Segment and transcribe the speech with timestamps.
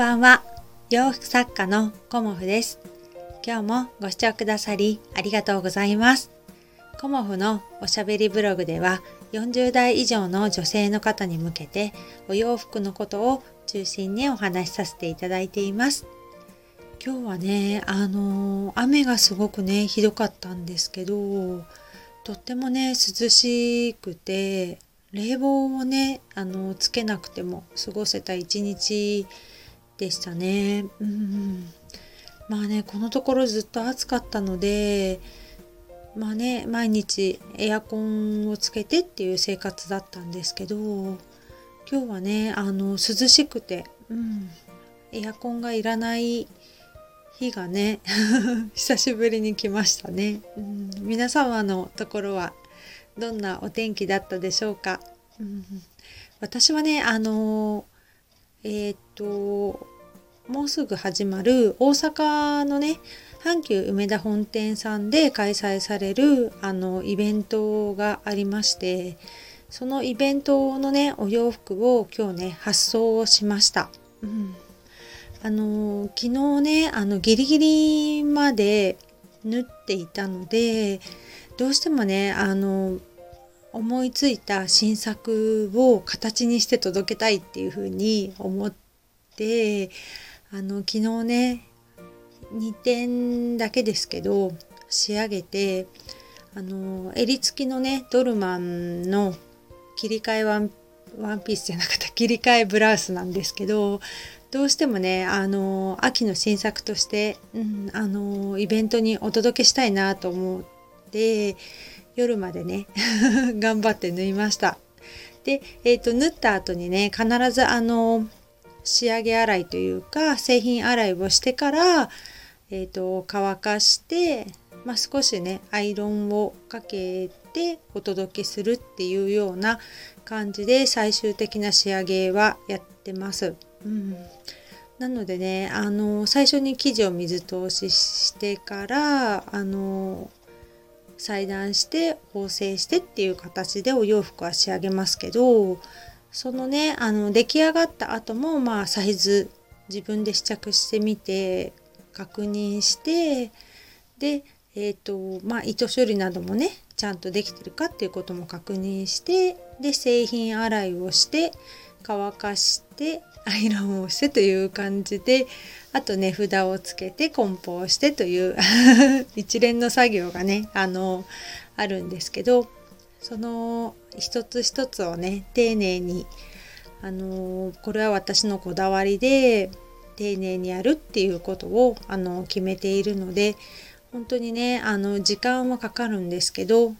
[0.00, 0.42] ばんは。
[0.88, 2.80] 洋服作家のコモフです。
[3.46, 6.30] 今日もご視聴くださりありがとうございます。
[6.98, 9.02] コモフのおしゃべりブログでは
[9.32, 11.92] 40代以上の女性の方に向けて
[12.28, 16.06] お洋服のことを中心にお話しさせていただいています。
[17.04, 21.62] 今日はねあの雨がすごくねひどかったんですけど
[22.24, 24.78] とってもね涼しくて
[25.12, 29.26] 冷房をねあのつけなくても過ごせた一日
[30.00, 30.86] でしたね。
[30.98, 31.68] うん
[32.48, 35.20] まあねこのところずっと暑かったので
[36.16, 41.18] まあね毎日エアコンをつけてっていう生活だったんですけど今
[41.88, 44.50] 日はねあの涼しくて、うん、
[45.12, 46.48] エアコンがいらない
[47.34, 48.00] 日がね
[48.74, 52.52] 久しぶりに来ましたね、うん、皆様のところは
[53.16, 55.00] どんなお天気だったでしょうか、
[55.38, 55.64] うん、
[56.40, 57.84] 私はねあの
[58.64, 59.86] えっ、と
[60.50, 62.98] もうすぐ始まる大阪のね
[63.44, 69.16] 阪急梅田本店さんで開催されるあのイベントがありまして
[69.68, 73.90] そのイベントのねお洋服を今日ね発送しました。
[74.22, 74.56] うん、
[75.44, 78.98] あの昨日ねあのギリギリまで
[79.44, 81.00] 縫っていたので
[81.58, 82.98] どうしてもねあの
[83.72, 88.74] 思いついた新作を形にして届けたいっていうふうに思っ
[89.36, 89.90] て
[90.52, 91.66] あの昨日ね
[92.52, 94.52] 2点だけですけど
[94.88, 95.86] 仕上げて
[96.56, 99.34] あの襟付きのねドルマンの
[99.96, 100.70] 切り替えワン
[101.20, 104.00] ワンピースじゃなかった切り替えブラウスなんですけど
[104.50, 110.62] どうしてもねあの秋の新作として、うん、あのイベントにお届けしたいなと思っ
[111.12, 111.56] て
[112.16, 112.86] 夜までね
[113.60, 114.78] 頑張って縫いました。
[115.44, 118.28] で、えーと、縫った後にね必ずあの
[118.84, 122.10] 仕上げ洗いというか製品洗いをしてから、
[122.70, 124.46] えーと、乾かして、
[124.84, 129.78] まあ、少しねアイロンをかけてお届けするっていうような
[130.24, 133.54] 感じで最終的な仕上げはやってます。
[133.84, 134.16] うん、
[134.98, 140.30] なのでねあの最初に生地を水通ししてからあの
[141.20, 145.78] 裁断して縫製してっていう形でお洋服は仕上げますけど
[146.32, 149.50] そのねあの出来上がった後もまあサイズ
[149.88, 151.72] 自分で試着してみて
[152.12, 153.50] 確認して
[154.18, 154.44] で
[154.76, 161.52] えーとまあ、糸処理などもねちゃんとできてるかっていうことも確認してで製品洗いをして
[162.02, 165.46] 乾かしてアイロンをしてという感じで
[165.92, 168.56] あと値札をつけて梱包してという
[169.34, 171.24] 一連の作業がねあの
[171.76, 172.70] あるんですけど
[173.20, 176.26] その一つ一つをね丁寧に
[177.02, 179.70] あのこれは私のこだわりで
[180.16, 183.56] 丁寧にやるっていうことをあの決めているので
[184.12, 186.94] 本当にねあの時間はかかるんですけど、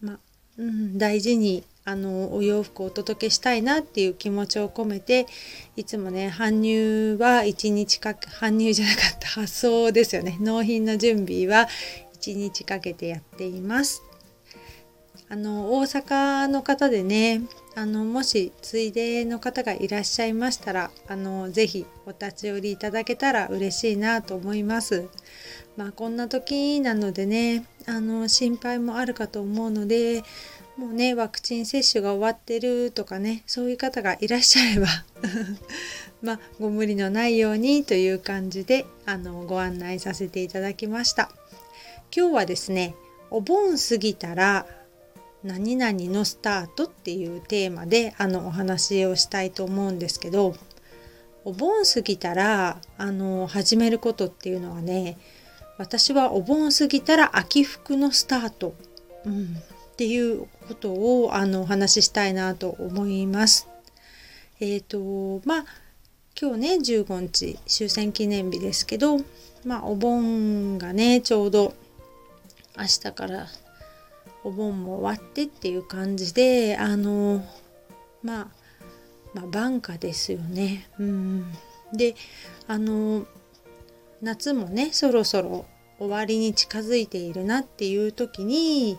[0.00, 0.18] ま
[0.58, 5.26] うん、大事にあのお洋服をお届けしたいなっていう気持ちを込めて
[5.76, 10.38] いつもね搬入は1日かけ搬入じゃなかった発送ですよね。
[10.40, 11.68] 納品の準備は
[12.20, 14.02] 1日かけてやっています。
[15.32, 17.40] あの大阪の方でね
[17.74, 25.08] あのもしついでの方がいらっしゃいましたらあのぜひお立ち寄りいただけたら嬉しいなと思います。
[25.78, 30.22] まあこんな時なのでねあの心配もあるかと思うので
[30.76, 34.86] もうねワクチン接種が終わってるとかねそういう方がいらっしゃれば
[36.20, 41.30] まあご無理のないようにという感じであのご案内させていただきました。
[42.14, 42.94] 今日はですね
[43.30, 44.66] お盆過ぎたら
[45.44, 50.54] 何々のスタートっていうテーマであのお話をしたいと思うんですけど
[51.44, 55.18] お盆過ぎたらあの始めることっていうのはね
[55.78, 58.74] 私はお盆過ぎたら秋服のスタート、
[59.24, 59.56] うん、
[59.92, 63.68] っていうことをあのお話ししたいなと思います。
[64.60, 65.64] えっ、ー、とまあ
[66.40, 69.18] 今日ね15日終戦記念日ですけど
[69.64, 71.74] まあお盆がねちょうど
[72.78, 73.48] 明日から
[74.44, 77.44] お盆も終わってっていう感じであの
[78.22, 78.48] まあ
[79.34, 80.88] まあ晩夏ですよね。
[80.98, 81.52] うん、
[81.92, 82.14] で
[82.66, 83.26] あの
[84.20, 85.66] 夏もねそろそろ
[85.98, 88.98] 終わりに近づいているなっていう時に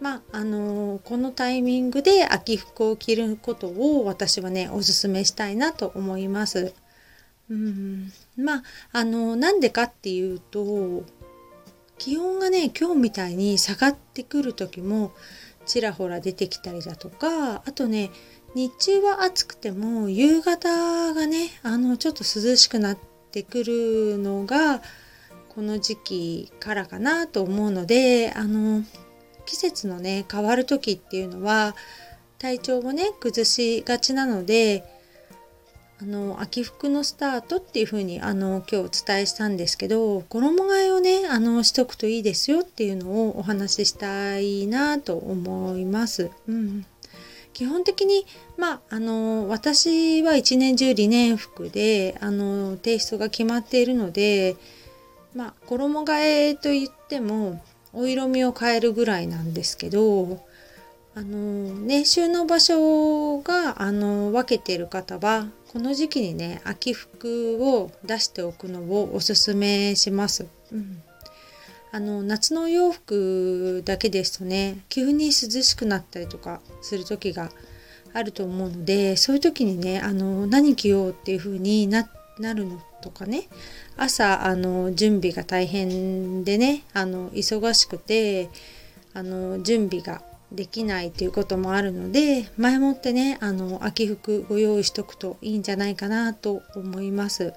[0.00, 6.74] まああのこのタイミングで秋服を着ることを私はねおすすめしたいなと思います。
[7.50, 8.62] うんまあ
[8.92, 11.04] あのなんでかっていうと
[11.98, 15.12] 気温がね今日みたいに下がってくる時も
[15.66, 18.10] ちらほら出てきたりだとかあとね
[18.54, 22.98] 日中は暑くても夕方がねあのちょっと涼しくなっ
[23.32, 24.80] てくるのが
[25.48, 28.84] この時期からかなと思うのであの
[29.46, 31.74] 季節のね変わる時っていうのは
[32.38, 34.84] 体調をね崩しがちなので
[36.00, 46.30] あの秋服のスタートっていう風にあの今日お伝えしたんですけど衣替えをねあのしとくといいですよっていうのをお話ししたいなと思います。
[46.48, 46.84] うん、
[47.52, 48.26] 基本的に
[48.56, 54.56] まああの私は一年中リネン服であのテイストが決まっているので
[55.34, 56.18] まあ衣替
[56.50, 57.62] えといっても
[57.92, 60.40] お色味を変えるぐらいなんですけど
[61.14, 70.46] あのね収納場所があの分けている方はこの時期にね秋服を出しておくのをおすすめします。
[70.72, 71.02] うん
[71.90, 77.50] あの夏のお洋服だけですとね急に涼しくなったりとかする時が
[78.12, 82.08] あると思うのでそういう時にねあの何着ようっていう風にな
[82.40, 83.46] るのとかね
[83.96, 88.50] 朝あの準備が大変でねあの忙しくて
[89.12, 90.20] あの準備が
[90.52, 97.54] できないということもあるので前もってねあの秋服ご用意しとくといいんじゃないかなと思います。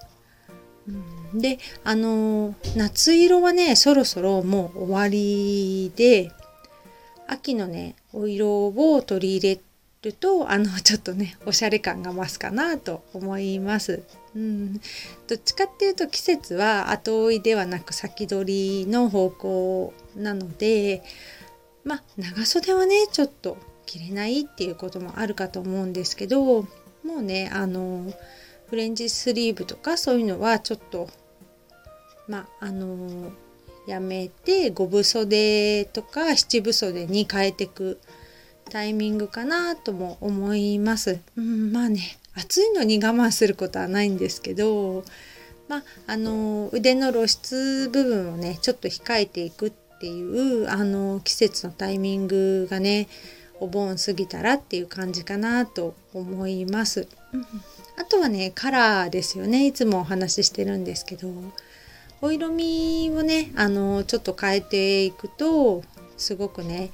[1.34, 6.32] うん、であの夏色はねそろそろもう終わりで
[7.28, 9.62] 秋のねお色を取り入れ
[10.02, 14.02] るとあの ちょっとねおしゃれ感が増すかなと思います。
[14.36, 14.74] うん、
[15.28, 21.02] どっちかっていうと季節は後追いではなく先取りの方向なので
[21.88, 26.68] まあ長袖はねちょっと着れないっていうこともあるかと思うんですけども
[27.06, 28.14] うねあの
[28.70, 31.10] フレンチスリーブとかそういうのはちょっと
[32.28, 33.32] まああの
[33.88, 38.02] やめて5分袖とか7分袖に変えていく
[38.70, 41.22] タイミングかなとも思います。
[41.38, 45.06] うん、まあね暑いのに我慢することはないんですけど
[45.70, 53.08] まああの腕の露出部分をねちょっと控えていくっていうあの季節のタイミングがね
[53.60, 57.08] お盆過ぎたらっていう感じかなと思います。
[57.34, 57.46] うん、
[57.98, 61.30] あとはねカラーですよねいつもお話ししてるんですけど
[62.22, 65.84] お色味をねあのちょっと変えていくと
[66.18, 66.92] すごくね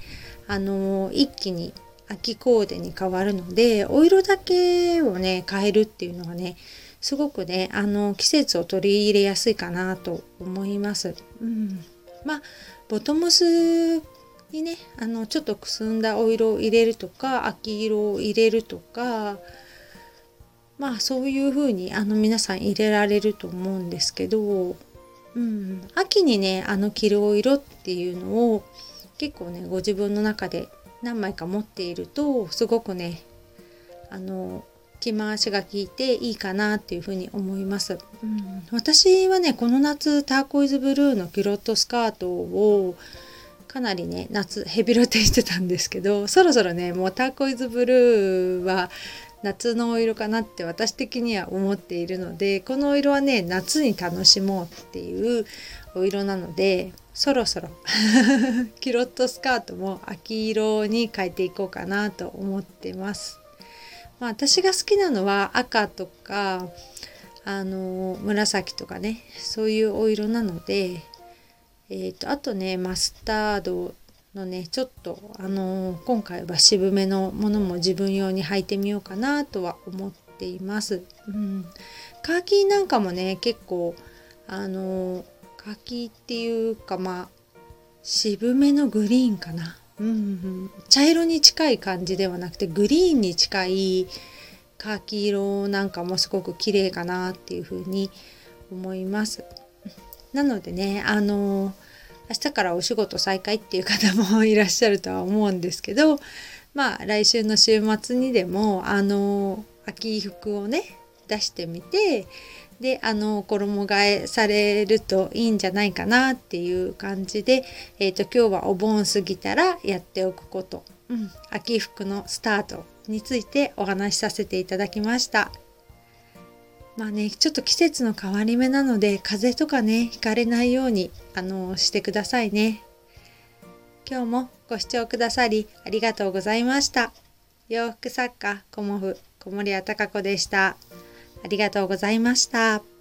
[0.48, 1.74] あの一気に
[2.10, 6.58] 秋コーデに変わるのでお色だけをね変えるっていうのはね
[7.00, 11.16] すごくねあの季節を取り入れやすいかなと思います。
[11.42, 11.84] うん、
[12.26, 12.42] まあ
[12.94, 13.44] ボトムス
[14.52, 19.40] にねあのちょっとくすんだお色を入れるとか秋色を入れるとか
[20.78, 24.76] まあそういう風にあの皆さん入れられると思うんですけど、
[25.34, 28.64] うん、秋にねあの着るお色っていうのを
[29.18, 30.70] 結構ねご自分の中で
[31.02, 33.24] 何枚か持っているとすごくね
[34.12, 34.66] あの
[35.04, 42.96] 着回しが効いていいかなっていうふうに思います、うん、私はねこの夏ターコイズブルーのキュロットスカートを
[43.68, 48.90] かなりね夏ヘビロテしてたんですけどそろそろねもうターコイズブルーは
[49.42, 55.46] 夏のお色かなって私的には思っているのでこのお色はね夏に楽しもうっていう
[55.96, 57.70] お色なのでそろそろ
[58.80, 63.43] キロットスカートも秋色に変えていこうかなと思ってます。
[64.24, 66.70] まあ、私が好きなのは赤とか
[67.44, 71.02] あの紫とかねそういうお色なので、
[71.90, 73.94] えーと、あとねマスタード
[74.34, 81.04] のねちょっとあの今回は渋めのものも自分用に履いてみようかなとは思っています。
[81.28, 81.66] うん、
[82.22, 83.94] カーキなんかもね結構
[84.48, 85.26] あの
[85.58, 87.30] カーキっていうかまあ
[88.04, 94.08] 渋めのグリーンかなうん、茶色に近い感じではなくてグリーンに近い
[94.78, 98.10] カーキ色なんかもすごく綺麗かなっていうふうに
[98.72, 99.44] 思います。
[100.34, 101.74] なのでねあの
[102.30, 106.20] 明日からお仕事再開っていう方もいらっしゃるとは思うんですけど
[106.74, 110.98] まあ来週の週末にでもあの秋服をね
[111.34, 112.28] 出してみて
[112.80, 117.64] であの衣替えされるといいんじゃないかなっていう感じで、
[118.00, 125.52] えーと、今日はお盆過ぎたらやっておくこと、うん、秋服のスタートについてお話しさせていただきました。
[126.96, 132.84] まあね、ちょっと季節の変わり目なので風邪とかねひかれないようにあのしてくださいね。
[134.08, 137.12] 今日もご視聴くださりありがとうございました。
[137.70, 140.78] 洋服作家コモフ小森屋隆子でした。
[141.44, 142.93] ありがとうございました。